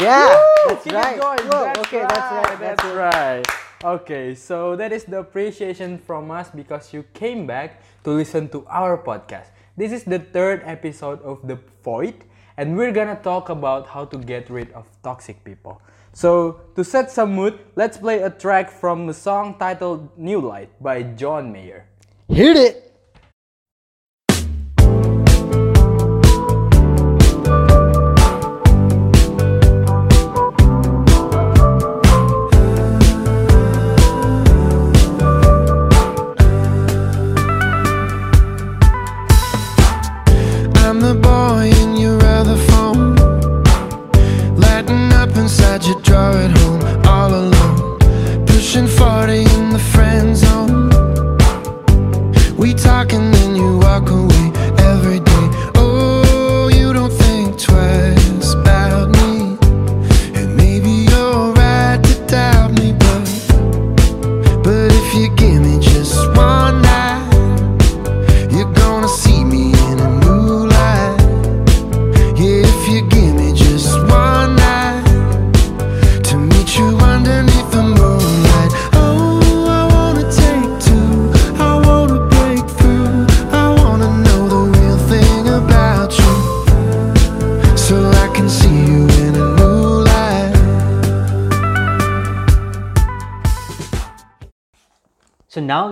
[0.00, 0.32] Yeah,
[0.66, 1.20] that's Keep right.
[1.20, 2.58] Whoa, That's okay, that's right.
[2.58, 3.44] That's That's right.
[3.84, 8.64] Okay, so that is the appreciation from us because you came back to listen to
[8.68, 9.52] our podcast.
[9.76, 12.24] This is the third episode of The Void,
[12.56, 15.82] and we're gonna talk about how to get rid of toxic people.
[16.12, 20.72] So, to set some mood, let's play a track from the song titled New Light
[20.80, 21.84] by John Mayer.
[22.26, 22.89] Hit it.
[52.80, 54.29] We talk and then you walk away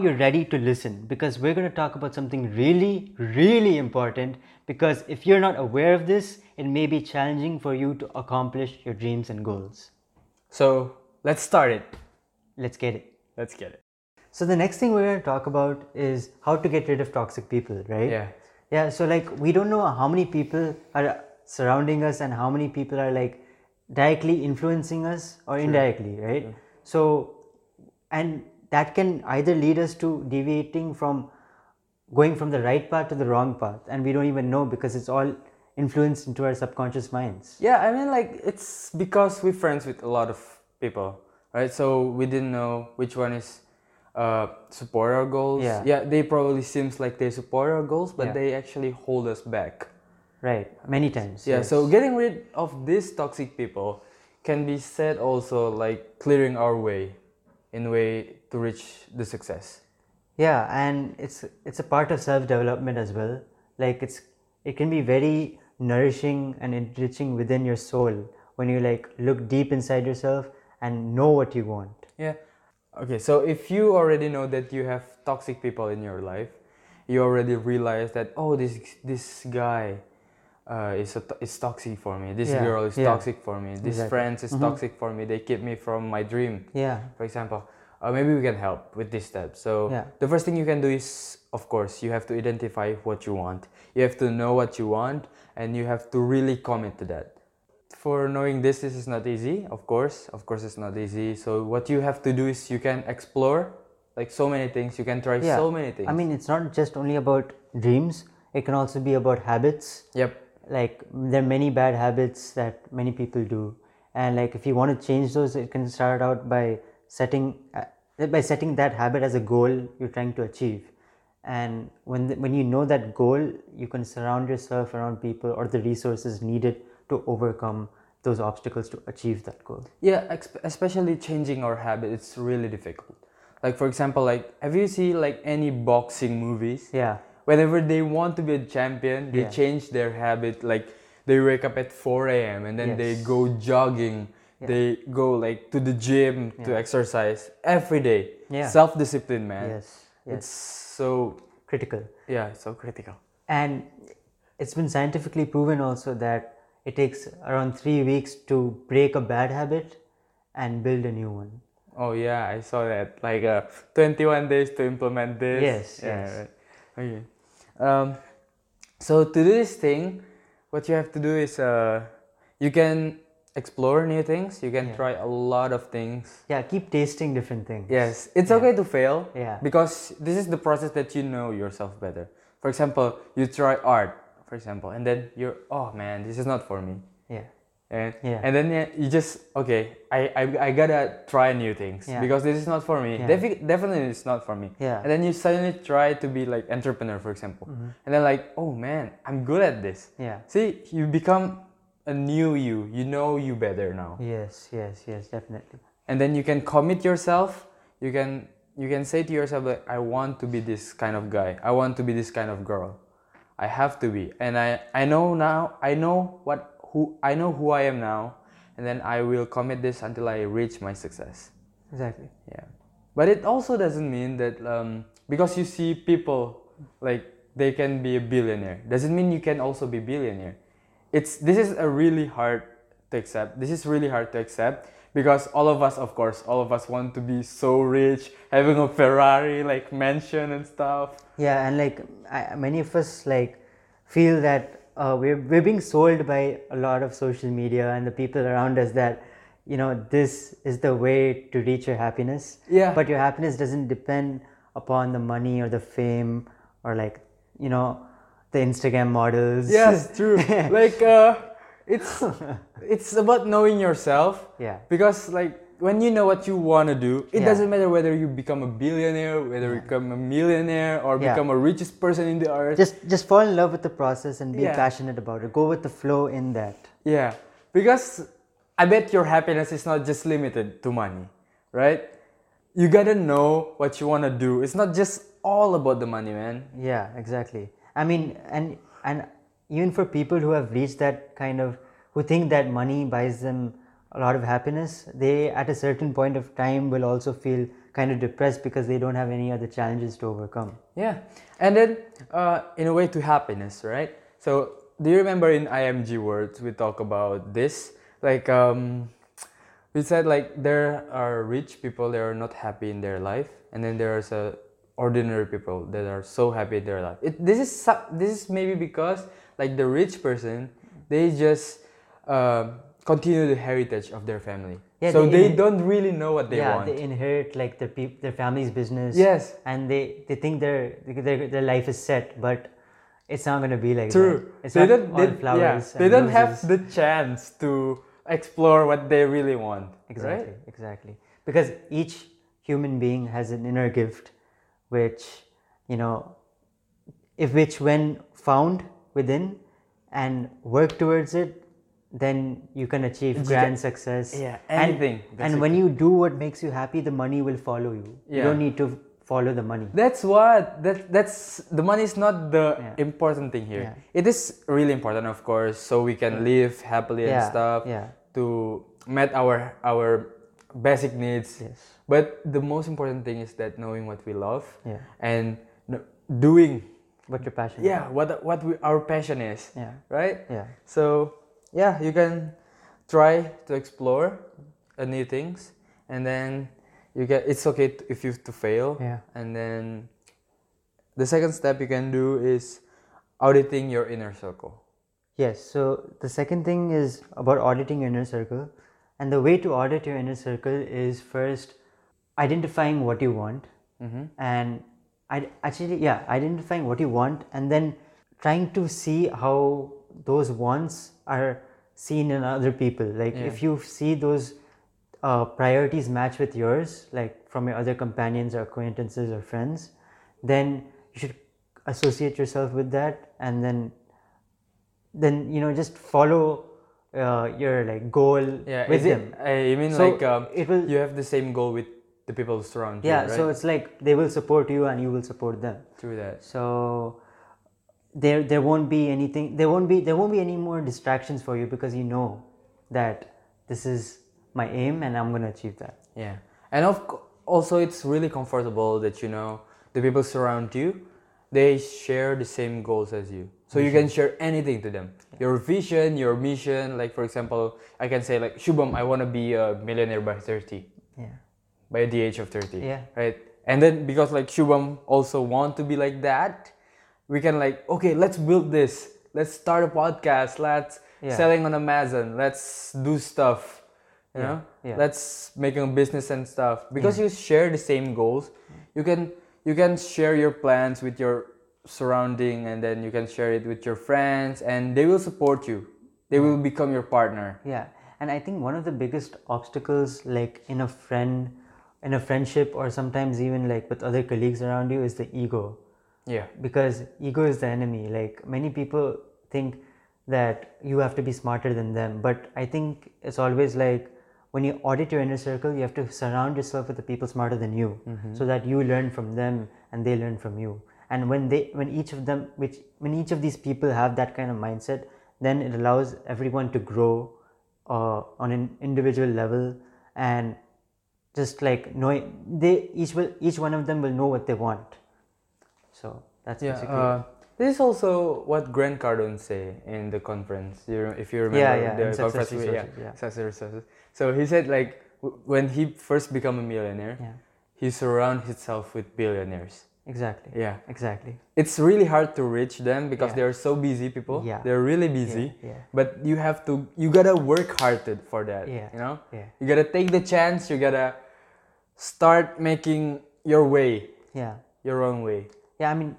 [0.09, 4.37] you're ready to listen because we're going to talk about something really, really important.
[4.67, 8.79] Because if you're not aware of this, it may be challenging for you to accomplish
[8.85, 9.91] your dreams and goals.
[10.49, 11.83] So, let's start it.
[12.57, 13.13] Let's get it.
[13.37, 13.83] Let's get it.
[14.31, 17.13] So the next thing we're going to talk about is how to get rid of
[17.13, 18.11] toxic people, right?
[18.11, 18.29] Yeah.
[18.71, 22.69] Yeah, so like we don't know how many people are surrounding us and how many
[22.69, 23.43] people are like
[23.95, 26.55] directly influencing us or indirectly, right?
[26.85, 27.37] So
[28.11, 31.31] and that can either lead us to deviating from
[32.15, 34.97] going from the right path to the wrong path and we don't even know because
[34.97, 35.35] it's all
[35.77, 37.57] influenced into our subconscious minds.
[37.61, 40.39] Yeah, I mean, like, it's because we're friends with a lot of
[40.81, 41.21] people,
[41.53, 41.73] right?
[41.73, 43.61] So we didn't know which one is
[44.15, 45.63] uh, support our goals.
[45.63, 45.83] Yeah.
[45.87, 48.33] Yeah, they probably seems like they support our goals, but Yeah.
[48.33, 49.87] they actually hold us back.
[50.43, 51.47] Right, many times.
[51.47, 51.69] Yeah, yes.
[51.69, 54.03] so getting rid of these toxic people
[54.45, 57.15] can be said also like clearing our way
[57.73, 59.81] in way to reach the success.
[60.43, 61.39] yeah and it's
[61.69, 63.33] it's a part of self development as well
[63.85, 64.19] like it's
[64.65, 65.59] it can be very
[65.93, 68.21] nourishing and enriching within your soul
[68.61, 70.47] when you like look deep inside yourself
[70.81, 72.35] and know what you want Yeah.
[73.03, 76.51] Okay, so if you already know that you have toxic people in your life,
[77.07, 79.99] you already realize that oh this this guy
[80.67, 82.33] uh, is a to- is toxic for me.
[82.35, 83.05] This Yeah, girl is yeah.
[83.11, 83.75] toxic for me.
[83.75, 84.09] This Exactly.
[84.09, 85.25] friends is toxic for me.
[85.27, 86.67] They keep me from my dream.
[86.75, 87.63] yeah For example,
[88.01, 89.57] uh, maybe we can help with this step.
[89.57, 90.05] So Yeah.
[90.19, 93.35] the first thing you can do is, of course, you have to identify what you
[93.35, 93.69] want.
[93.95, 95.27] You have to know what you want,
[95.57, 97.35] and you have to really commit to that.
[97.97, 99.67] For knowing this, this is not easy.
[99.71, 101.35] Of course, of course, it's not easy.
[101.35, 103.73] So what you have to do is you can explore,
[104.17, 104.99] like so many things.
[104.99, 106.09] You can try yeah so many things.
[106.09, 110.41] i mean it's not just only about dreams it can also be about habits yep.
[110.69, 113.77] like there are many bad habits that many people do
[114.15, 117.85] and like if you want to change those it can start out by setting uh,
[118.27, 120.91] by setting that habit as a goal you're trying to achieve
[121.45, 125.69] and when the, when you know that goal you can surround yourself around people or
[125.69, 127.89] the resources needed to overcome
[128.23, 133.17] those obstacles to achieve that goal Yeah, exp- especially changing our habit, it's really difficult.
[133.63, 136.91] Like for example, like have you seen like any boxing movies?
[136.93, 139.49] yeah whenever they want to be a champion, they Yeah.
[139.49, 140.63] change their habit.
[140.63, 140.87] Like
[141.25, 142.67] they wake up at 4 a.m.
[142.67, 144.29] and then they go jogging.
[144.61, 148.31] They go like to the gym to exercise every day.
[148.51, 148.69] Yeah.
[148.69, 149.69] Self discipline, man.
[149.71, 151.37] yes yes It's so
[151.67, 153.15] critical yeah, it's so critical.
[153.49, 153.83] and
[154.59, 158.57] it's been scientifically proven also that it takes around three weeks to
[158.89, 159.97] break a bad habit
[160.55, 161.61] and build a new one
[161.97, 163.19] Oh yeah, I saw that.
[163.23, 163.63] Like uh,
[163.95, 165.63] 21 days to implement this.
[165.63, 166.31] Yes, Yeah, yes.
[166.39, 166.51] right.
[167.05, 167.23] Okay.
[167.81, 168.15] Um,
[169.01, 170.23] so to do this thing,
[170.71, 172.03] what you have to do is uh,
[172.61, 173.19] you can
[173.59, 174.63] explore new things.
[174.63, 174.97] You can Yeah.
[175.01, 176.25] try a lot of things.
[176.53, 179.17] yeah keep tasting different things Yes, it's okay to fail.
[179.35, 179.59] Yeah.
[179.63, 182.25] Because this is the process that you know yourself better.
[182.63, 183.07] For example,
[183.39, 184.13] you try art,
[184.49, 186.95] for example, and then you're, oh man, this is not for me.
[187.29, 187.47] yeah
[187.91, 188.45] And, Yeah.
[188.45, 189.81] and then yeah, you just okay
[190.13, 191.01] I, I I gotta
[191.33, 192.21] try new things Yeah.
[192.25, 193.29] because this is not for me Yeah.
[193.33, 195.01] Defi- definitely it's not for me Yeah.
[195.03, 197.89] and then you suddenly try to be like entrepreneur for example Mm-hmm.
[198.05, 201.45] and then like oh man I'm good at this yeah see you become
[202.09, 202.89] a new you.
[202.91, 204.17] You know you better now.
[204.19, 205.79] Yes, yes, yes, definitely.
[206.09, 207.69] and then you can commit yourself.
[208.01, 208.49] You can
[208.81, 211.59] you can say to yourself like i want to be this kind of guy.
[211.63, 212.97] I want to be this kind of girl.
[213.59, 214.33] I have to be.
[214.41, 218.41] And i i know now i know what who i know who i am now.
[218.79, 221.51] And then i will commit this until i reach my success.
[221.93, 222.29] Exactly.
[222.49, 222.65] yeah.
[223.17, 226.63] But it also doesn't mean that um, because you see people
[227.01, 227.27] like
[227.57, 228.81] they can be a billionaire.
[228.89, 230.57] Doesn't mean you can also be billionaire
[231.13, 232.63] it's this is a really hard
[233.11, 236.61] to accept this is really hard to accept because all of us of course all
[236.61, 241.67] of us want to be so rich having a ferrari like mansion and stuff Yeah,
[241.67, 243.65] and like I, many of us like
[244.07, 248.11] feel that uh, we're we're being sold by a lot of social media and the
[248.11, 249.23] people around us that
[249.67, 252.59] you know this is the way to reach your happiness.
[252.69, 252.93] Yeah.
[252.93, 254.41] But your happiness doesn't depend
[254.75, 256.49] upon the money or the fame
[256.83, 257.21] or like
[257.61, 258.01] you know
[258.53, 259.71] the Instagram models.
[259.71, 260.37] yes true
[260.71, 261.37] like uh,
[261.87, 262.23] it's
[262.83, 264.79] it's about knowing yourself Yeah.
[264.89, 267.49] because like when you know what you want to do it Yeah.
[267.51, 271.33] doesn't matter whether you become a billionaire whether you become a millionaire or Yeah.
[271.35, 274.41] become a richest person in the earth Just just fall in love with the process
[274.41, 274.75] and be Yeah.
[274.75, 275.53] passionate about it.
[275.53, 276.77] Go with the flow in that.
[277.05, 277.33] yeah
[277.73, 278.27] because
[278.83, 281.25] i bet your happiness is not just limited to money
[281.73, 282.03] right
[282.75, 286.33] you gotta know what you want to do it's not just all about the money
[286.33, 287.65] man Yeah, exactly.
[287.99, 289.27] I mean, and and
[289.69, 291.77] even for people who have reached that kind of
[292.13, 293.75] who think that money buys them
[294.13, 298.13] a lot of happiness, they at a certain point of time will also feel kind
[298.13, 300.79] of depressed because they don't have any other challenges to overcome.
[300.97, 301.19] Yeah,
[301.59, 301.97] and then
[302.31, 304.15] uh, in a way to happiness, right?
[304.39, 307.93] So do you remember in IMG words we talk about this?
[308.23, 309.11] Like um,
[309.93, 313.83] we said like there are rich people that are not happy in their life, and
[313.83, 314.57] then there's a
[314.99, 317.19] ordinary people that are so happy in their life.
[317.23, 317.71] It, this is
[318.21, 319.21] this is maybe because
[319.59, 320.69] like the rich person,
[321.09, 321.81] they just
[322.27, 322.65] uh,
[323.05, 324.79] continue the heritage of their family.
[325.01, 326.87] Yeah, so they they don't really know what they yeah, want.
[326.91, 329.17] they inherit like their peop- their family's business.
[329.17, 329.55] Yes.
[329.65, 332.67] and they they think their their their life is set, but
[333.29, 334.39] it's not going to be like True.
[334.39, 334.67] that.
[334.67, 335.13] It's they not don't.
[335.13, 335.93] all They, flowers.
[335.95, 337.71] yeah, they don't have the chance to
[338.27, 339.95] explore what they really want.
[340.11, 340.73] Exactly, Right?
[340.73, 341.15] exactly.
[341.47, 342.15] Because each
[342.63, 344.33] human being has an inner gift,
[344.89, 345.25] which
[345.89, 346.37] you know,
[347.37, 349.57] if which when found within
[350.13, 351.65] and work towards it,
[352.13, 354.35] then you can achieve grand success.
[354.39, 357.93] yeah, And- anything, And, when you do what makes you happy, the money will follow
[357.93, 358.19] you.
[358.29, 359.87] You don't need to follow the money.
[359.93, 360.83] That's what.
[360.83, 362.95] That that's the money is not the Yeah.
[362.97, 363.83] important thing here.
[363.83, 364.21] Yeah.
[364.23, 367.85] It is really important, of course, so we can live happily and stuff.
[367.87, 368.09] yeah.
[368.35, 370.33] To met our our
[370.75, 371.61] basic needs.
[371.61, 371.79] Yes.
[372.09, 374.65] But the most important thing is that knowing what we love.
[374.85, 374.99] Yeah.
[375.21, 375.57] And
[376.41, 376.83] doing.
[377.27, 377.85] What your passion.
[377.85, 378.09] Yeah.
[378.09, 379.71] What what we, our passion is.
[379.77, 379.93] Yeah.
[380.09, 380.41] Right.
[380.49, 380.67] Yeah.
[380.87, 381.35] So
[381.73, 382.53] yeah, you can
[383.09, 384.41] try to explore
[384.97, 385.73] uh, new things,
[386.09, 386.69] and then
[387.15, 387.45] you get.
[387.47, 388.97] It's okay to, if you to fail.
[388.99, 389.21] Yeah.
[389.35, 390.09] And then
[391.17, 392.81] the second step you can do is
[393.41, 394.83] auditing your inner circle.
[395.37, 398.71] Yes, so the second thing is about auditing your inner circle.
[399.19, 401.75] And the way to audit your inner circle is first
[402.39, 403.65] identifying what you want.
[404.39, 404.83] And
[405.31, 407.97] I actually, yeah, identifying what you want and then
[408.41, 409.93] trying to see how
[410.25, 411.63] those wants are
[411.95, 413.07] seen in other people.
[413.07, 414.55] Like if you see those
[415.23, 419.91] uh, priorities match with yours, like from your other companions or acquaintances or friends,
[420.43, 421.35] then you should
[421.87, 423.91] associate yourself with that and then
[425.15, 426.68] then you know just follow
[427.15, 428.89] uh, your like goal Yeah.
[428.89, 429.47] with is them it?
[429.47, 431.87] Uh, you mean So like um, it will- you have the same goal with
[432.27, 433.37] the people surround yeah you, right?
[433.37, 436.45] so it's like they will support you and you will support them Through that.
[436.45, 437.21] so
[438.15, 441.57] there there won't be anything there won't be there won't be any more distractions for
[441.57, 442.43] you because you know
[442.91, 443.35] that
[443.69, 444.19] this is
[444.55, 446.37] my aim and i'm going to achieve that Yeah,
[446.73, 447.01] and of
[447.47, 449.61] also it's really comfortable that you know
[449.95, 450.89] the people surround you,
[451.51, 455.13] they share the same goals as you, so you can share anything to them.
[455.39, 456.99] Your vision, your mission.
[456.99, 460.41] Like for example, I can say like Shubham, I want to be a millionaire by
[460.41, 461.39] thirty, yeah
[461.91, 462.79] by the age of thirty.
[462.81, 463.03] Yeah.
[463.17, 463.37] Right.
[463.67, 466.73] And then because like Shubham also want to be like that,
[467.29, 469.11] we can like okay, let's build this.
[469.35, 470.59] Let's start a podcast.
[470.59, 471.37] Let's Yeah.
[471.37, 472.37] selling on Amazon.
[472.37, 473.83] Let's do stuff.
[474.35, 474.97] You Yeah, know, yeah.
[474.97, 478.51] let's making a business and stuff because you share the same goals.
[478.95, 479.33] You can
[479.65, 481.47] you can share your plans with your
[481.87, 485.87] surrounding, and then you can share it with your friends, and they will support you.
[486.31, 487.61] They will become your partner.
[487.65, 487.87] Yeah,
[488.21, 491.57] and I think one of the biggest obstacles, like in a friend,
[492.03, 495.79] in a friendship, or sometimes even like with other colleagues around you, is the ego.
[496.27, 496.47] Yeah.
[496.61, 498.09] Because ego is the enemy.
[498.09, 499.17] Like many people
[499.51, 499.77] think
[500.27, 502.21] that you have to be smarter than them.
[502.21, 504.11] But I think it's always like
[504.51, 507.57] when you audit your inner circle, you have to surround yourself with the people smarter
[507.57, 508.35] than you, mm-hmm.
[508.35, 510.81] so that you learn from them and they learn from you.
[511.11, 514.35] And when they, when each of them, which when each of these people have that
[514.37, 515.05] kind of mindset,
[515.41, 517.33] then it allows everyone to grow
[517.89, 519.75] uh, on an individual level
[520.17, 520.55] and
[521.35, 524.97] just like knowing they each will each one of them will know what they want.
[525.93, 527.23] So that's Yeah, basically uh,
[527.57, 530.85] this is also what Grant Cardone say in the conference.
[530.87, 533.15] You know, if you remember Yeah, yeah, the Success conference, yeah, yeah.
[533.15, 533.83] Success Resources.
[534.13, 537.33] So he said like w- when he first become a millionaire, yeah,
[537.81, 539.85] he surround himself with billionaires.
[540.15, 540.51] exactly.
[540.65, 541.35] Yeah, Exactly.
[541.63, 543.37] it's really hard to reach them because Yeah.
[543.39, 544.39] they're so busy people.
[544.51, 544.61] Yeah.
[544.65, 545.47] they're really busy.
[545.63, 548.65] Yeah, But you have to, you gotta work hard for that.
[548.69, 548.89] Yeah.
[548.95, 550.71] You know, yeah, you gotta take the chance.
[550.71, 551.07] You gotta
[551.97, 553.93] start making your way,
[554.35, 554.55] yeah,
[554.85, 555.41] your own way.
[555.81, 555.91] yeah.
[555.91, 556.17] I mean,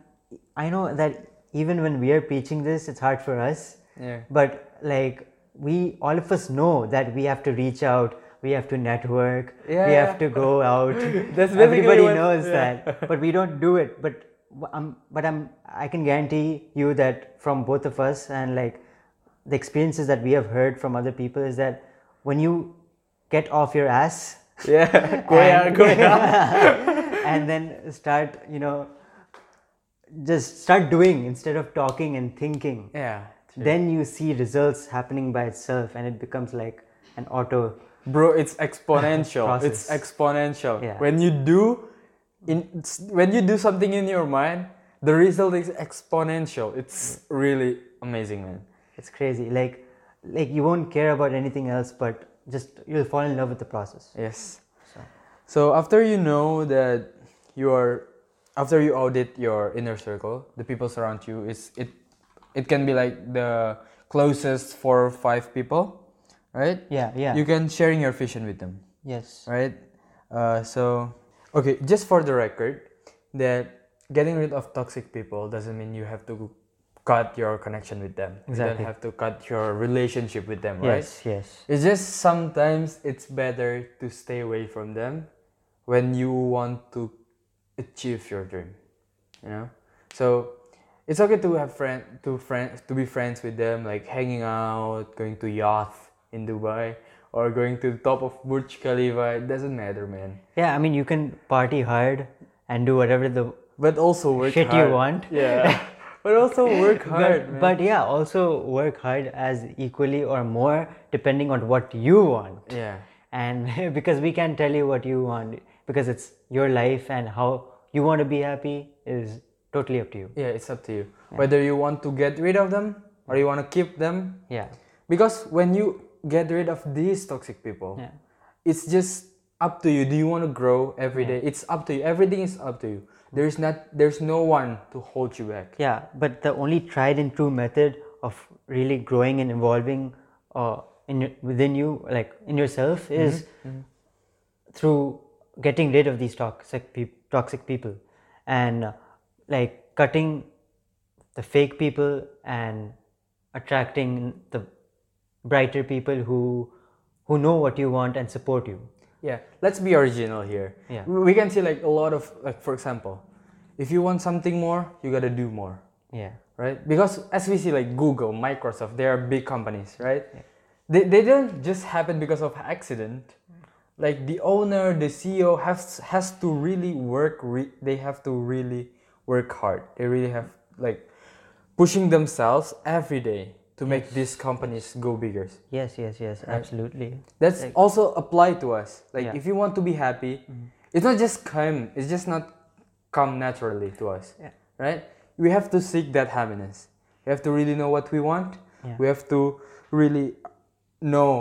[0.55, 1.13] I know that
[1.53, 3.77] even when we are preaching this, it's hard for us.
[3.99, 4.19] Yeah.
[4.29, 4.51] But
[4.81, 5.25] like
[5.67, 8.11] we, all of us know that we have to reach out.
[8.41, 9.53] We have to network.
[9.67, 10.95] Yeah, we have to go out.
[11.37, 12.51] Everybody what- knows yeah.
[12.85, 14.01] that, but we don't do it.
[14.01, 14.29] But
[14.73, 18.83] I'm, but I'm, I can guarantee you that from both of us and like
[19.45, 21.83] the experiences that we have heard from other people is that
[22.23, 22.75] when you
[23.29, 27.21] get off your ass Yeah, Goya, and, Goya.
[27.25, 28.87] and then start, you know,
[30.23, 32.89] just start doing instead of talking and thinking.
[32.93, 33.27] Yeah.
[33.53, 33.63] true.
[33.63, 36.83] Then you see results happening by itself, and it becomes like
[37.17, 37.79] an auto.
[38.07, 39.61] Bro, it's exponential.
[39.69, 40.81] it's exponential.
[40.81, 40.97] Yeah.
[40.99, 41.89] When you do
[42.47, 44.67] in when you do something in your mind,
[45.01, 46.75] the result is exponential.
[46.75, 48.61] It's really amazing, man.
[48.97, 49.49] It's crazy.
[49.49, 49.85] Like,
[50.23, 53.65] like you won't care about anything else, but just you'll fall in love with the
[53.65, 54.11] process.
[54.17, 54.61] Yes.
[54.93, 55.01] So.
[55.45, 57.13] So after you know that
[57.55, 58.07] you are
[58.57, 61.89] after you audit your inner circle, the people around you is it
[62.55, 63.77] it can be like the
[64.09, 66.01] closest four or five people,
[66.53, 66.81] right?
[66.89, 67.35] Yeah, yeah.
[67.35, 68.79] You can sharing your vision with them.
[69.03, 69.45] yes.
[69.47, 69.75] right?
[70.31, 71.13] Uh, so,
[71.55, 72.81] okay, just for the record,
[73.33, 76.49] that getting rid of toxic people doesn't mean you have to
[77.05, 78.37] cut your connection with them.
[78.47, 78.53] Exactly.
[78.53, 81.01] You don't have to cut your relationship with them, right?
[81.01, 81.63] Yes, yes.
[81.67, 85.27] It's just sometimes it's better to stay away from them
[85.85, 87.11] when you want to
[87.77, 88.75] achieve your dream.
[89.41, 89.69] You know?
[90.13, 90.51] So
[91.07, 95.15] it's okay to have friend to friend to be friends with them, like hanging out,
[95.15, 95.95] going to yacht
[96.31, 96.95] in Dubai,
[97.31, 99.27] or going to the top of Burj Khalifa.
[99.37, 100.39] It doesn't matter, man.
[100.55, 102.27] Yeah, I mean, you can party hard
[102.67, 104.87] and do whatever the But also work shit hard.
[104.89, 105.25] you want.
[105.31, 105.79] Yeah.
[106.23, 107.59] but also work But, hard, man.
[107.61, 112.59] but yeah, also work hard as equally or more depending on what you want.
[112.81, 112.97] yeah.
[113.31, 117.65] And because we can't tell you what you want because it's your life and how
[117.93, 119.39] you want to be happy is
[119.71, 120.29] totally up to you.
[120.35, 121.05] Yeah, it's up to you.
[121.29, 122.95] Whether you want to get rid of them
[123.27, 124.41] or you want to keep them.
[124.49, 124.67] Yeah.
[125.07, 128.11] Because when you get rid of these toxic people, Yeah.
[128.65, 129.27] it's just
[129.61, 130.05] up to you.
[130.05, 131.39] Do you want to grow every day?
[131.43, 132.01] It's up to you.
[132.03, 133.07] Everything is up to you.
[133.31, 135.75] There's not there's no one to hold you back.
[135.77, 140.13] Yeah, but the only tried and true method of really growing and evolving
[140.55, 143.45] uh, in within you, like in yourself, is
[144.73, 145.19] through
[145.61, 147.93] getting rid of these toxic peop toxic people,
[148.47, 148.93] and uh,
[149.47, 150.43] like cutting
[151.35, 152.93] the fake people and
[153.53, 154.65] attracting the
[155.45, 156.69] brighter people who
[157.25, 158.79] who know what you want and support you.
[159.21, 160.75] Yeah, let's be original here.
[160.89, 161.03] Yeah.
[161.05, 163.21] We can see like a lot of like for example,
[163.77, 165.79] if you want something more, you gotta do more.
[166.11, 166.31] Yeah.
[166.57, 166.85] right?
[166.87, 170.25] Because as we see, like Google, Microsoft, they are big companies, right?
[170.33, 170.41] Yeah.
[170.89, 173.35] They, they don't just happen because of accident.
[173.97, 177.39] Like the owner, the CEO has has to really work.
[177.43, 178.89] Re- they have to really
[179.25, 179.83] work hard.
[179.95, 181.07] They really have like
[181.77, 185.47] pushing themselves every day to make these companies go bigger.
[185.71, 185.97] Yes.
[185.97, 186.19] Yes.
[186.19, 186.43] Yes.
[186.47, 187.09] Absolutely.
[187.39, 189.03] That's Like- also apply to us.
[189.13, 189.29] Like Yeah.
[189.29, 189.37] Mm-hmm.
[189.39, 190.33] if you want to be happy,
[190.93, 191.89] it's not just come.
[191.95, 192.43] It's just not
[193.11, 194.51] come naturally to us, Yeah.
[194.77, 195.01] right?
[195.37, 196.87] We have to seek that happiness.
[197.25, 198.57] We have to really know what we want.
[198.83, 198.95] Yeah.
[198.99, 199.39] We have to
[199.91, 200.35] really
[201.01, 201.33] know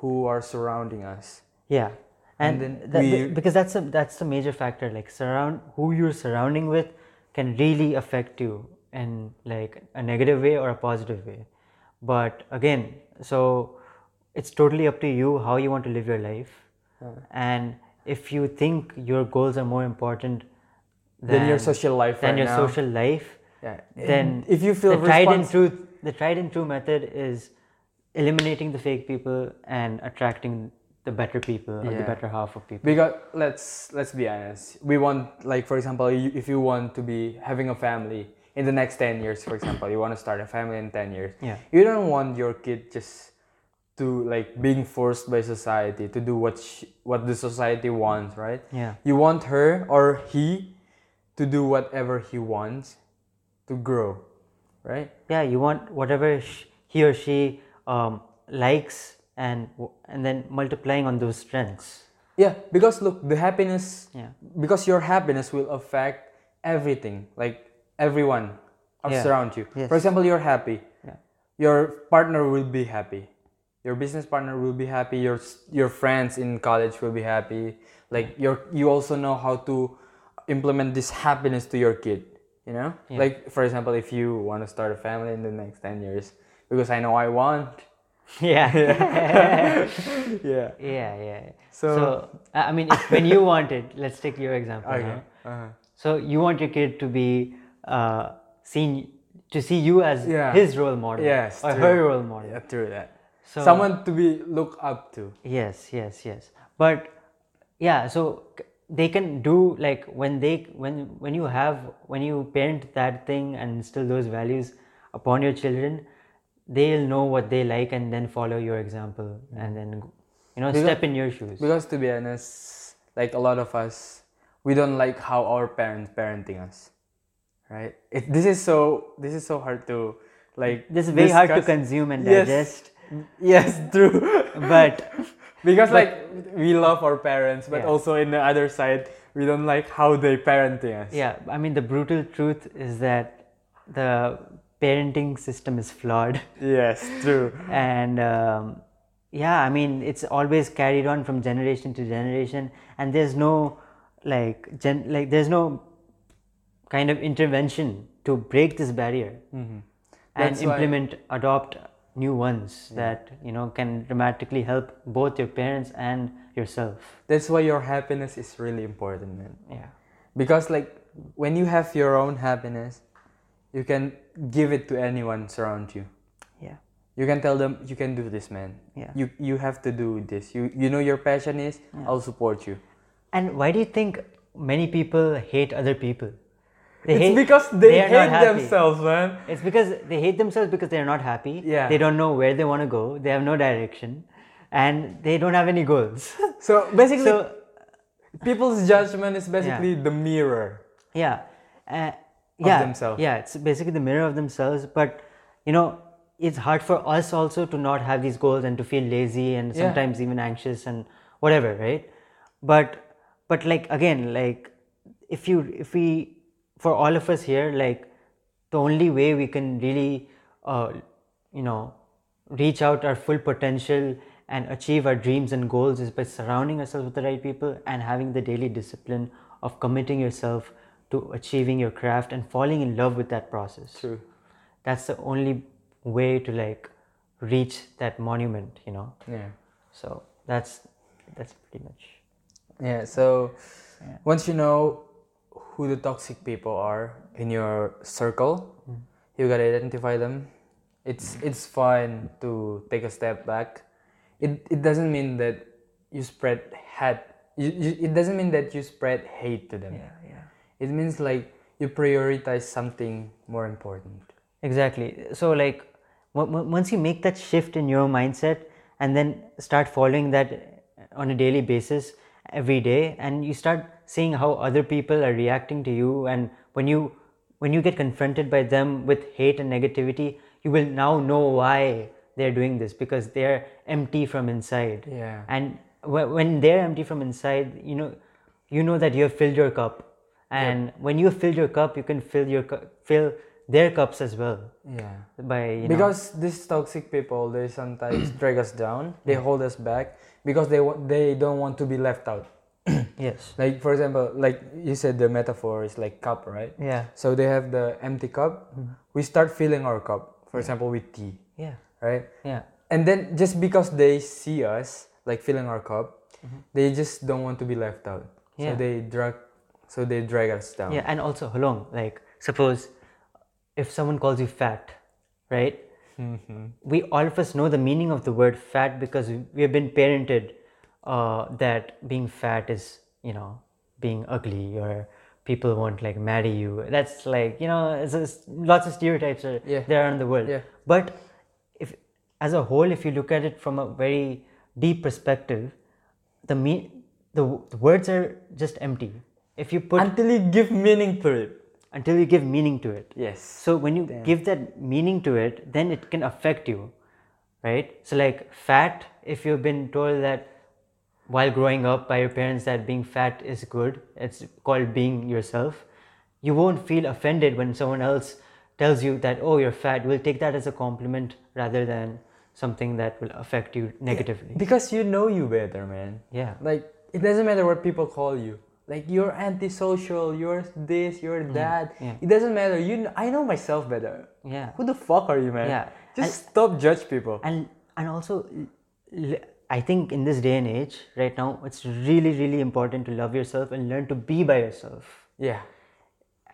[0.00, 1.42] who are surrounding us.
[1.68, 1.90] Yeah,
[2.38, 4.90] And and, then that- we- because that's a that's the major factor.
[4.92, 6.88] Like surround who you're surrounding with
[7.32, 11.40] can really affect you in like a negative way or a positive way.
[12.02, 13.78] But again, so
[14.34, 16.50] it's totally up to you how you want to live your life,
[17.30, 17.74] and
[18.04, 20.44] if you think your goals are more important
[21.22, 22.66] than your social life than right your now.
[22.66, 23.80] social life, Yeah.
[23.96, 25.70] then if you feel the tried and true
[26.02, 27.50] the tried and true method is
[28.14, 30.70] eliminating the fake people and attracting
[31.04, 34.82] the better people or the better half of people Because let's let's be honest.
[34.82, 38.64] We want like for example, you, if you want to be having a family, in
[38.64, 41.32] the next 10 years for example you want to start a family in 10 years
[41.40, 41.56] Yeah.
[41.70, 43.32] you don't want your kid just
[43.96, 48.62] to like being forced by society to do what she, what the society wants right
[48.72, 48.94] Yeah.
[49.04, 50.74] you want her or he
[51.36, 52.96] to do whatever he wants
[53.68, 54.24] to grow
[54.84, 60.44] right yeah you want whatever sh- he or she um, likes and w- and then
[60.48, 62.04] multiplying on those strengths
[62.36, 64.32] yeah because look the happiness Yeah.
[64.60, 66.32] because your happiness will affect
[66.64, 67.65] everything like
[67.98, 68.58] everyone
[69.08, 69.22] Yeah.
[69.22, 69.88] surround you Yes.
[69.88, 71.16] for example you're happy Yeah.
[71.58, 71.76] your
[72.10, 73.28] partner will be happy
[73.84, 75.38] your business partner will be happy your
[75.70, 77.78] your friends in college will be happy
[78.10, 79.76] like your you also know how to
[80.48, 82.24] implement this happiness to your kid
[82.66, 83.18] you know Yeah.
[83.22, 86.32] like for example if you want to start a family in the next 10 years
[86.68, 87.70] because i know i want
[88.40, 89.86] yeah yeah
[90.42, 94.54] yeah yeah yeah So- i I mean if, when you want it let's take your
[94.58, 95.22] example okay now.
[95.50, 95.68] uh-huh.
[95.94, 97.28] so you want your kid to be
[97.86, 99.12] uh, seen
[99.50, 100.52] to see you as Yeah.
[100.52, 101.80] his role model Yes, or true.
[101.82, 102.50] her role model.
[102.50, 103.12] Yeah true that.
[103.44, 105.32] So- someone to be looked up to.
[105.44, 106.50] Yes yes yes.
[106.78, 107.08] But
[107.78, 108.42] yeah so
[108.88, 113.54] they can do like when they when when you have when you parent that thing
[113.56, 114.74] and instill those values
[115.14, 116.04] upon your children
[116.68, 119.92] they'll know what they like and then follow your example and then
[120.56, 121.58] you know Because- step in your shoes.
[121.60, 124.22] because to be honest like a lot of us
[124.64, 126.90] we don't like how our parents parenting us
[127.70, 127.94] right?
[128.10, 130.16] It, this is so this is so hard to
[130.56, 132.46] like this is very hard to consume and Yes.
[132.46, 132.90] digest.
[133.40, 134.20] Yes true.
[134.74, 135.12] But
[135.64, 136.12] because like
[136.54, 137.86] we love our parents but Yeah.
[137.92, 141.12] also in the other side we don't like how they parenting us.
[141.12, 143.48] Yeah i mean the brutal truth is that
[143.98, 144.38] the
[144.82, 146.40] parenting system is flawed.
[146.60, 147.52] Yes true.
[147.70, 148.76] And um,
[149.32, 152.70] yeah i mean it's always carried on from generation to generation.
[152.98, 153.78] And there's no
[154.24, 155.82] like gen- like there's no
[156.88, 159.78] kind of intervention to break this barrier mm-hmm.
[159.78, 159.84] and
[160.34, 161.76] That's why- implement adopt
[162.16, 166.94] new ones that you know can dramatically help both your parents and yourself.
[167.26, 169.56] That's why your happiness is really important man.
[169.70, 169.88] Yeah.
[170.36, 170.96] Because like
[171.34, 173.02] when you have your own happiness
[173.72, 174.12] you can
[174.50, 176.06] give it to anyone around you.
[176.62, 176.76] Yeah.
[177.16, 178.78] You can tell them you can do this man.
[178.94, 179.10] Yeah.
[179.14, 180.54] you you have to do this.
[180.54, 182.78] You you know your passion is i'll support you.
[183.32, 184.24] And why do you think
[184.72, 186.32] many people hate other people
[187.06, 190.88] they it's hate- because they, not hate themselves man It's because they hate themselves because
[190.88, 191.62] they're not happy.
[191.64, 191.88] Yeah.
[191.88, 193.18] They don't know where they want to go.
[193.18, 194.24] They have no direction,
[194.70, 196.34] and they don't have any goals.
[196.60, 197.52] so basically so
[198.44, 200.82] people's judgment is basically the mirror
[201.14, 201.42] yeah,
[201.88, 202.12] uh,
[202.58, 203.20] yeah, themselves.
[203.20, 204.86] Yeah, it's basically the mirror of themselves.
[204.86, 205.20] But
[205.64, 205.98] you know,
[206.38, 209.74] it's hard for us also to not have these goals and to feel lazy and
[209.74, 209.82] Yeah.
[209.82, 211.06] sometimes even anxious and
[211.40, 212.08] whatever, right?
[212.62, 213.02] But
[213.48, 214.70] but like again, like
[215.28, 216.35] if you if we
[216.78, 218.06] for all of us here, like
[218.70, 220.28] the only way we can really
[220.64, 220.92] uh,
[221.52, 221.94] you know
[222.50, 224.16] reach out our full potential
[224.48, 228.02] and achieve our dreams and goals is by surrounding ourselves with the right people and
[228.02, 229.30] having the daily discipline
[229.62, 230.72] of committing yourself
[231.10, 233.98] to achieving your craft and falling in love with that process.
[234.00, 234.20] True.
[234.84, 235.64] That's the only
[236.04, 236.88] way to like
[237.40, 239.12] reach that monument you know?
[239.26, 239.48] Yeah.
[239.92, 240.80] So that's
[241.34, 242.08] that's pretty much
[242.80, 243.50] yeah so
[244.24, 245.05] once you know
[245.60, 248.96] who the toxic people are in your circle mm.
[249.36, 250.48] you gotta identify them.
[251.04, 253.82] It's it's fine to take a step back.
[254.40, 255.66] It, it doesn't mean that
[256.10, 256.62] you spread
[256.98, 257.20] hate
[257.56, 259.94] you, you, it doesn't mean that you spread hate to them.
[259.94, 260.42] Yeah yeah.
[260.80, 264.22] It means like you prioritize something more important.
[264.62, 265.26] Exactly.
[265.32, 265.82] So, like,
[266.34, 268.64] once you make that shift in your mindset
[269.00, 272.12] and then start following that on a daily basis
[272.52, 276.86] every day, and you start seeing how other people are reacting to you, and when
[276.86, 277.12] you
[277.58, 282.08] when you get confronted by them with hate and negativity, you will now know why
[282.36, 285.06] they're doing this because they're empty from inside.
[285.10, 285.42] Yeah.
[285.48, 288.14] And wh- when they're empty from inside, you know,
[288.68, 290.16] you know that you have filled your cup,
[290.50, 293.32] and when you filled your cup, you can fill your cu- fill
[293.68, 294.60] their cups as well.
[294.88, 295.14] Yeah.
[295.38, 299.14] By you know, because these toxic people they sometimes drag us down.
[299.24, 302.46] They hold us back because they they don't want to be left out
[303.18, 303.54] yes.
[303.58, 306.72] Like for example like you said the metaphor is like cup right?
[306.78, 307.06] Yeah.
[307.14, 308.72] So they have the empty cup.
[308.72, 308.92] Mm-hmm.
[309.14, 311.74] We start filling our cup for example with tea yeah.
[312.00, 312.26] right?
[312.44, 312.62] Yeah.
[312.90, 316.58] And then just because they see us like filling our cup mm-hmm.
[316.74, 318.26] they just don't want to be left out.
[318.56, 318.72] Yeah.
[318.72, 319.34] so they drag
[319.88, 320.92] so they drag us down.
[320.92, 322.88] Yeah and also on like suppose
[323.76, 324.90] if someone calls you fat
[325.50, 325.82] right?
[326.18, 326.66] Mm-hmm.
[326.82, 329.90] We all of us know the meaning of the word fat because we have been
[329.90, 330.54] parented
[331.06, 333.58] uh, that being fat is you know
[334.00, 335.08] being ugly or
[335.44, 336.84] people won't like marry you.
[336.90, 339.84] That's like you know, it's, it's lots of stereotypes are Yeah.
[339.86, 340.48] there in the world.
[340.48, 340.60] Yeah.
[340.86, 341.16] But
[341.80, 341.94] if,
[342.40, 344.42] as a whole, if you look at it from a very
[344.78, 345.70] deep perspective,
[346.46, 346.90] the me,
[347.34, 349.12] the, the words are just empty.
[349.56, 351.62] If you put Until you give meaning to it.
[351.92, 353.12] until you give meaning to it.
[353.16, 353.40] Yes.
[353.40, 356.90] So when you give that meaning to it, then it can affect you,
[357.62, 357.94] right?
[358.02, 360.48] So like fat, if you've been told that
[361.28, 365.84] while growing up by your parents that being fat is good, it's called being yourself,
[366.42, 368.36] you won't feel offended when someone else
[368.78, 370.04] tells you that oh you're fat.
[370.06, 372.18] We'll take that as a compliment rather than
[372.54, 374.54] something that will affect you negatively.
[374.56, 376.20] Because you know you better, man.
[376.32, 376.54] Yeah.
[376.60, 378.58] Like it doesn't matter what people call you.
[378.88, 381.94] Like you're antisocial, you're this, you're that.
[381.94, 382.04] Mm-hmm.
[382.04, 382.14] yeah.
[382.20, 382.78] It doesn't matter.
[382.78, 384.28] You, kn- I know myself better.
[384.44, 384.72] Yeah.
[384.76, 385.68] Who the fuck are you, man?
[385.68, 385.88] Yeah.
[386.14, 387.40] Just stop judge people.
[387.42, 388.46] and and also
[389.12, 393.12] l- i think in this day and age right now it's really really important to
[393.12, 395.26] love yourself and learn to be by yourself.
[395.38, 395.62] Yeah.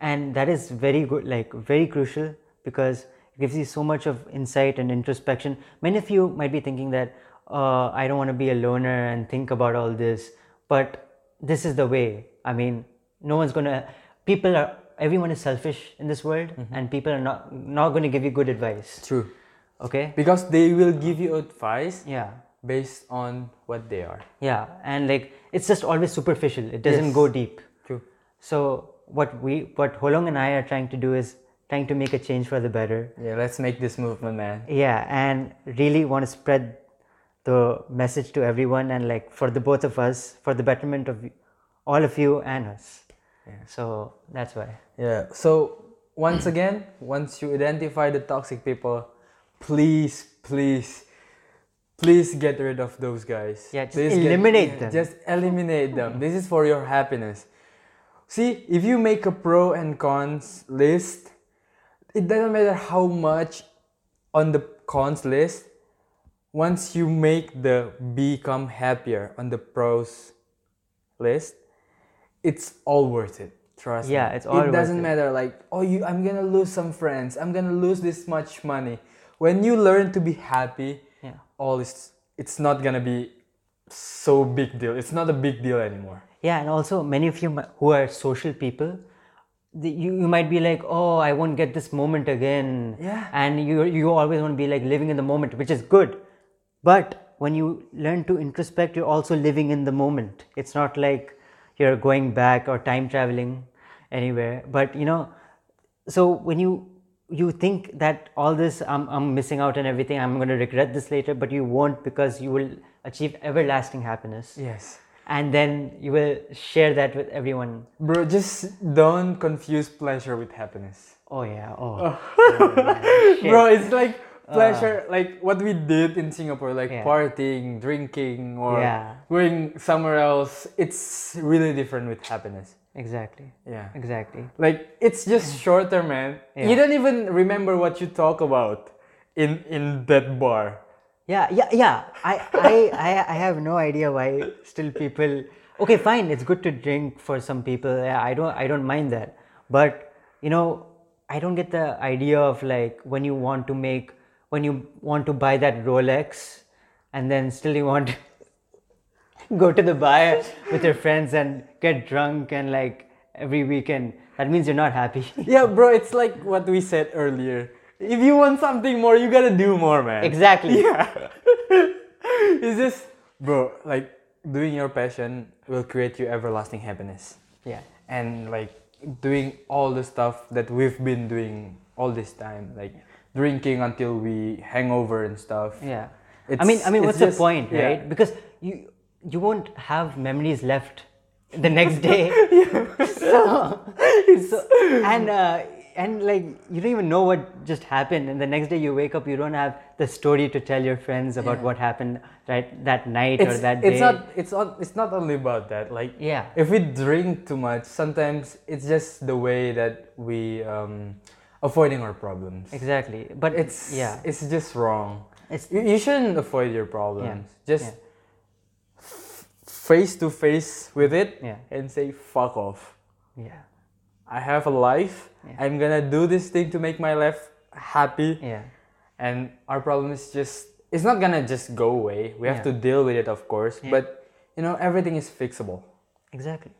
[0.00, 3.02] and that is very good like very crucial because
[3.34, 5.56] it gives you so much of insight and introspection.
[5.80, 7.14] Many of you might be thinking that
[7.50, 10.30] uh, i don't want to be a loner and think about all this
[10.68, 11.08] but
[11.40, 12.26] this is the way.
[12.44, 12.84] I mean
[13.20, 13.88] no one's gonna
[14.26, 18.08] people are everyone is selfish in this world and people are not not going to
[18.08, 19.00] give you good advice.
[19.06, 19.26] True.
[19.80, 20.12] okay?
[20.16, 22.30] Because they will give you advice yeah
[22.64, 24.20] based on what they are.
[24.40, 26.64] Yeah, and like it's just always superficial.
[26.72, 27.14] It doesn't Yes.
[27.14, 27.60] go deep.
[27.86, 28.00] True.
[28.40, 31.36] So what we, what Holong and I are trying to do is
[31.68, 33.12] trying to make a change for the better.
[33.20, 34.62] Yeah, let's make this movement, man.
[34.68, 36.78] Yeah, and really want to spread
[37.44, 41.24] the message to everyone and like for the both of us, for the betterment of
[41.86, 43.02] all of you and us.
[43.46, 43.54] Yeah.
[43.66, 44.78] So that's why.
[44.96, 45.26] Yeah.
[45.32, 49.08] So once again, once you identify the toxic people,
[49.58, 51.04] please, please,
[52.02, 53.68] please get rid of those guys.
[53.72, 54.92] Yeah, just Please eliminate yeah, them.
[54.92, 56.18] Just eliminate them.
[56.18, 57.46] This is for your happiness.
[58.26, 61.30] See, if you make a pro and cons list,
[62.14, 63.62] it doesn't matter how much
[64.34, 65.66] on the cons list.
[66.52, 70.32] Once you make the become happier on the pros
[71.18, 71.54] list,
[72.42, 73.56] it's all worth it.
[73.78, 74.14] Trust me.
[74.14, 75.02] Yeah, it's all It doesn't it.
[75.02, 77.36] matter like, oh, you, I'm gonna lose some friends.
[77.38, 78.98] I'm gonna lose this much money.
[79.38, 81.00] When you learn to be happy.
[81.58, 83.32] All is it's not gonna be
[83.88, 84.96] so big deal.
[84.96, 86.22] It's not a big deal anymore.
[86.42, 88.98] Yeah, and also many of you who are social people,
[89.74, 92.96] the, you, you might be like, oh, I won't get this moment again.
[93.00, 93.28] Yeah.
[93.32, 96.20] And you you always want to be like living in the moment, which is good.
[96.82, 100.44] But when you learn to introspect, you're also living in the moment.
[100.56, 101.38] It's not like
[101.76, 103.64] you're going back or time traveling
[104.10, 104.64] anywhere.
[104.70, 105.28] But you know,
[106.08, 106.91] so when you
[107.40, 110.92] you think that all this I'm, I'm missing out and everything i'm going to regret
[110.96, 112.70] this later but you won't because you will
[113.04, 114.98] achieve everlasting happiness Yes.
[115.26, 117.86] and then you will share that with everyone.
[118.00, 121.14] Bro, just don't confuse pleasure with happiness.
[121.30, 122.18] Oh yeah, oh,
[123.42, 124.18] Bro, it's like
[124.52, 126.94] pleasure, like what we did in Singapore, like Uh.
[126.94, 127.04] Yeah.
[127.06, 129.14] partying, drinking, or Yeah.
[129.30, 130.66] going somewhere else.
[130.76, 132.74] It's really different with happiness.
[132.94, 133.88] Exactly, Yeah.
[133.94, 134.44] exactly.
[134.58, 136.40] Like it's just shorter, man.
[136.56, 136.68] Yeah.
[136.68, 138.90] You don't even remember what you talk about
[139.36, 140.80] in in that bar.
[141.26, 142.04] Yeah, yeah, yeah.
[142.24, 145.44] I, I, I, I have no idea why still people.
[145.80, 146.30] Okay, fine.
[146.30, 147.96] It's good to drink for some people.
[147.96, 149.36] Yeah, I don't, I don't mind that.
[149.70, 150.86] But you know,
[151.28, 154.10] I don't get the idea of like when you want to make,
[154.50, 156.64] when you want to buy that Rolex,
[157.12, 158.16] and then still you want
[159.56, 164.14] go to the bar with your friends and get drunk and like every weekend.
[164.38, 165.24] That means you're not happy.
[165.36, 167.70] Yeah, bro, it's like what we said earlier.
[168.00, 170.24] If you want something more, you gotta do more, man.
[170.24, 170.82] exactly.
[170.82, 171.28] Yeah.
[171.70, 173.06] it's just,
[173.40, 174.10] bro, like
[174.50, 177.36] doing your passion will create you everlasting happiness.
[177.64, 177.80] Yeah.
[178.08, 178.72] And like
[179.20, 182.94] doing all the stuff that we've been doing all this time, like
[183.36, 185.76] drinking until we hangover and stuff.
[185.82, 186.08] Yeah.
[186.58, 187.84] I mean, I mean, what's just- the point, yeah.
[187.86, 188.08] right?
[188.08, 188.91] Because you
[189.30, 191.04] you won't have memories left
[191.52, 192.30] the next day.
[193.06, 193.80] so,
[194.48, 194.66] so
[195.04, 195.62] and uh,
[195.96, 199.14] and like you don't even know what just happened, and the next day you wake
[199.14, 201.64] up, you don't have the story to tell your friends about Yeah.
[201.64, 203.88] what happened right that night It's, or that day.
[203.92, 205.92] it's not it's not it's not only about that.
[205.92, 206.46] Like Yeah.
[206.56, 211.16] if we drink too much, sometimes it's just the way that we um,
[211.62, 212.72] avoiding our problems.
[212.72, 215.24] exactly, but It's yeah, it's just wrong.
[215.50, 217.44] It's- you, you shouldn't avoid your problems.
[217.46, 217.66] Yeah.
[217.76, 218.00] Just yeah.
[219.92, 221.56] Face to face with it Yeah.
[221.70, 222.96] and say fuck off.
[223.36, 223.62] yeah,
[224.28, 225.28] I have a life.
[225.44, 225.56] Yeah.
[225.64, 228.38] I'm gonna do this thing to make my life happy.
[228.40, 228.62] yeah,
[229.18, 232.34] And our problem is just it's not gonna just go away.
[232.40, 232.68] We have Yeah.
[232.68, 233.80] to deal with it, of course.
[233.82, 233.90] Yeah.
[233.96, 234.04] But
[234.56, 235.80] you know everything is fixable.
[236.32, 236.72] exactly.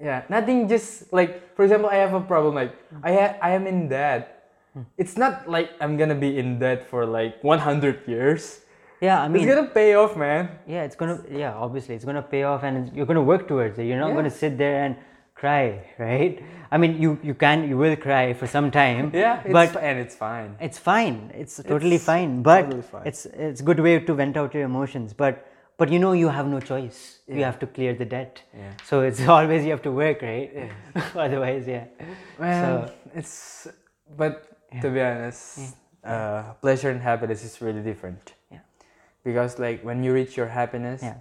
[0.00, 3.00] Yeah, nothing just like for example, I have a problem like hmm.
[3.04, 4.24] I ha- I am in debt.
[4.76, 4.84] Hmm.
[5.00, 8.60] It's not like I'm gonna be in debt for like 100 years.
[9.00, 10.48] Yeah, I mean, it's gonna pay off, man.
[10.66, 13.78] yeah, it's gonna, yeah, obviously, it's gonna pay off, and it's, you're gonna work towards
[13.78, 13.84] it.
[13.84, 14.14] You're not Yeah.
[14.16, 14.96] gonna sit there and
[15.34, 15.66] cry,
[15.98, 16.42] right?
[16.72, 19.10] I mean, you you can, you will cry for some time.
[19.24, 20.56] Yeah, but and it's fine.
[20.60, 21.30] it's fine.
[21.34, 22.42] It's totally It's fine.
[22.42, 23.06] But totally fine.
[23.06, 25.12] it's it's a good way to vent out your emotions.
[25.22, 25.44] But
[25.76, 26.98] but you know you have no choice.
[27.28, 28.42] You have to clear the debt.
[28.52, 28.72] Yeah.
[28.84, 30.50] So it's always you have to work, right?
[30.54, 31.02] yeah.
[31.26, 31.84] Otherwise, yeah.
[32.38, 33.68] Man, So- it's
[34.22, 34.42] but
[34.82, 38.34] to be honest, uh, pleasure and happiness is really different.
[39.28, 41.20] Because like when you reach your happiness, Yeah.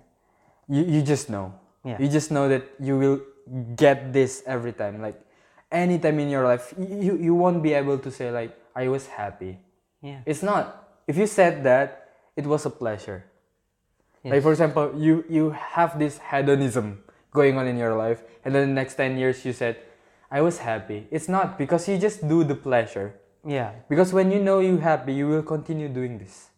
[0.72, 1.52] you you just know.
[1.84, 2.00] Yeah.
[2.00, 3.20] You just know that you will
[3.76, 5.04] get this every time.
[5.04, 5.20] Like
[5.68, 9.60] anytime in your life, you you won't be able to say like I was happy.
[10.00, 10.24] Yeah.
[10.24, 10.88] It's not.
[11.04, 13.28] If you said that, it was a pleasure.
[14.24, 17.00] Like for example, you you have this hedonism
[17.32, 19.80] going on in your life, and then the next ten years you said,
[20.28, 23.16] "I was happy." It's not because you just do the pleasure.
[23.48, 23.72] Yeah.
[23.88, 26.52] Because when you know you happy, you will continue doing this.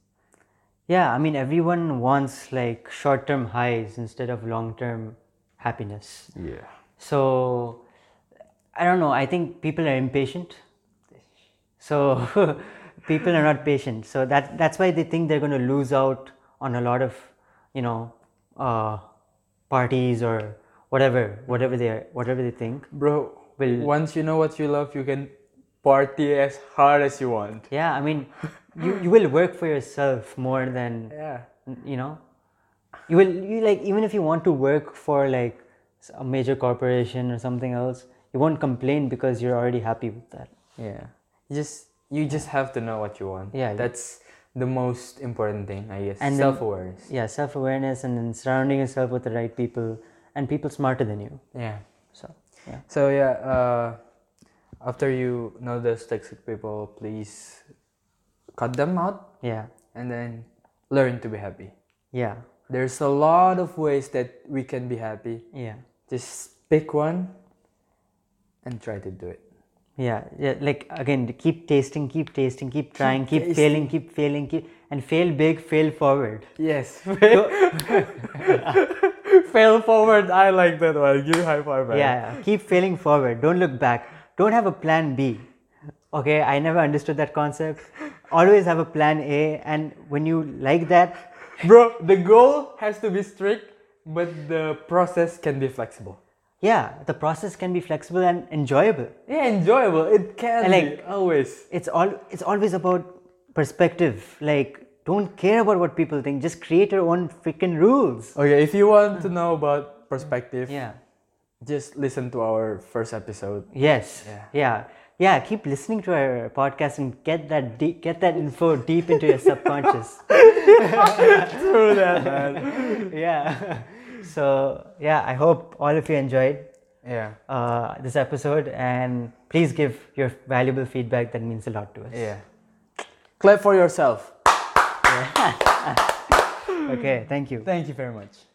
[0.90, 5.16] Yeah, I mean, everyone wants like short term highs instead of long term
[5.58, 6.32] happiness.
[6.36, 6.66] Yeah.
[6.98, 7.82] So,
[8.76, 10.56] I don't know, I think people are impatient.
[11.78, 12.60] So,
[13.08, 14.08] people are not patient.
[14.08, 17.16] So, that, that's why they think they're going to lose out on a lot of,
[17.76, 18.12] you know,
[18.58, 18.98] uh,
[19.70, 20.58] parties or
[20.90, 22.90] whatever, whatever they are, whatever they think.
[22.92, 25.30] Bro, Will- once you know what you love, you can
[25.84, 27.66] party as hard as you want.
[27.70, 28.26] Yeah, I mean,
[28.76, 31.42] you, you will work for yourself more than Yeah.
[31.86, 32.18] you know
[33.08, 35.60] you will you like even if you want to work for like
[36.16, 40.50] a major corporation or something else you won't complain because you're already happy with that
[40.78, 41.06] Yeah.
[41.50, 43.54] You just you just have to know what you want.
[43.54, 43.74] Yeah.
[43.80, 44.04] That's
[44.56, 46.18] the most important thing, I guess.
[46.28, 47.10] And Self awareness.
[47.18, 49.98] yeah self-awareness and then surrounding yourself with the right people
[50.36, 51.78] and people smarter than you Yeah.
[52.14, 52.34] so
[52.68, 53.88] yeah So yeah, uh,
[54.92, 57.34] after you know those toxic people, please
[58.62, 59.18] cut them out
[59.50, 60.32] yeah and then
[61.00, 61.70] learn to be happy.
[62.24, 62.36] yeah
[62.74, 65.32] There's a lot of ways that we can be happy.
[65.66, 65.78] yeah
[66.12, 66.34] Just
[66.74, 67.22] pick one
[68.66, 69.40] and try to do it.
[70.08, 73.58] yeah yeah like again keep tasting keep tasting keep trying keep, tasting.
[73.62, 76.92] failing keep failing keep and fail big fail forward Yes.
[79.52, 80.30] Fail forward.
[80.32, 81.26] I like that one.
[81.26, 81.90] Give high five.
[81.90, 85.28] yeah, yeah keep failing forward don't look back don't have a plan b
[86.20, 87.82] okay i never understood that concept
[88.32, 91.16] always have a plan a and when you like that
[91.70, 93.66] Bro, the goal has to be strict,
[94.06, 96.16] but the process can be flexible.
[96.70, 100.04] yeah the process can be flexible and enjoyable Yeah, enjoyable.
[100.18, 101.50] It can be like- always.
[101.72, 103.04] it's all it's always about
[103.60, 104.72] perspective like
[105.06, 108.88] don't care about what people think just create your own freaking rules Okay, if you
[108.88, 110.92] want to know about perspective, yeah
[111.72, 113.64] just listen to our first episode.
[113.74, 114.44] yes Yeah.
[114.64, 114.78] yeah
[115.20, 119.28] yeah keep listening to our podcast and get that deep, get that info deep into
[119.28, 123.12] your subconscious True that, man.
[123.14, 123.82] yeah
[124.24, 126.66] so yeah i hope all of you enjoyed
[127.10, 132.04] Yeah, uh, this episode and please give your valuable feedback that means a lot to
[132.06, 132.38] us yeah.
[133.40, 134.34] Clap for yourself.
[136.96, 138.49] okay thank you Thank you very much.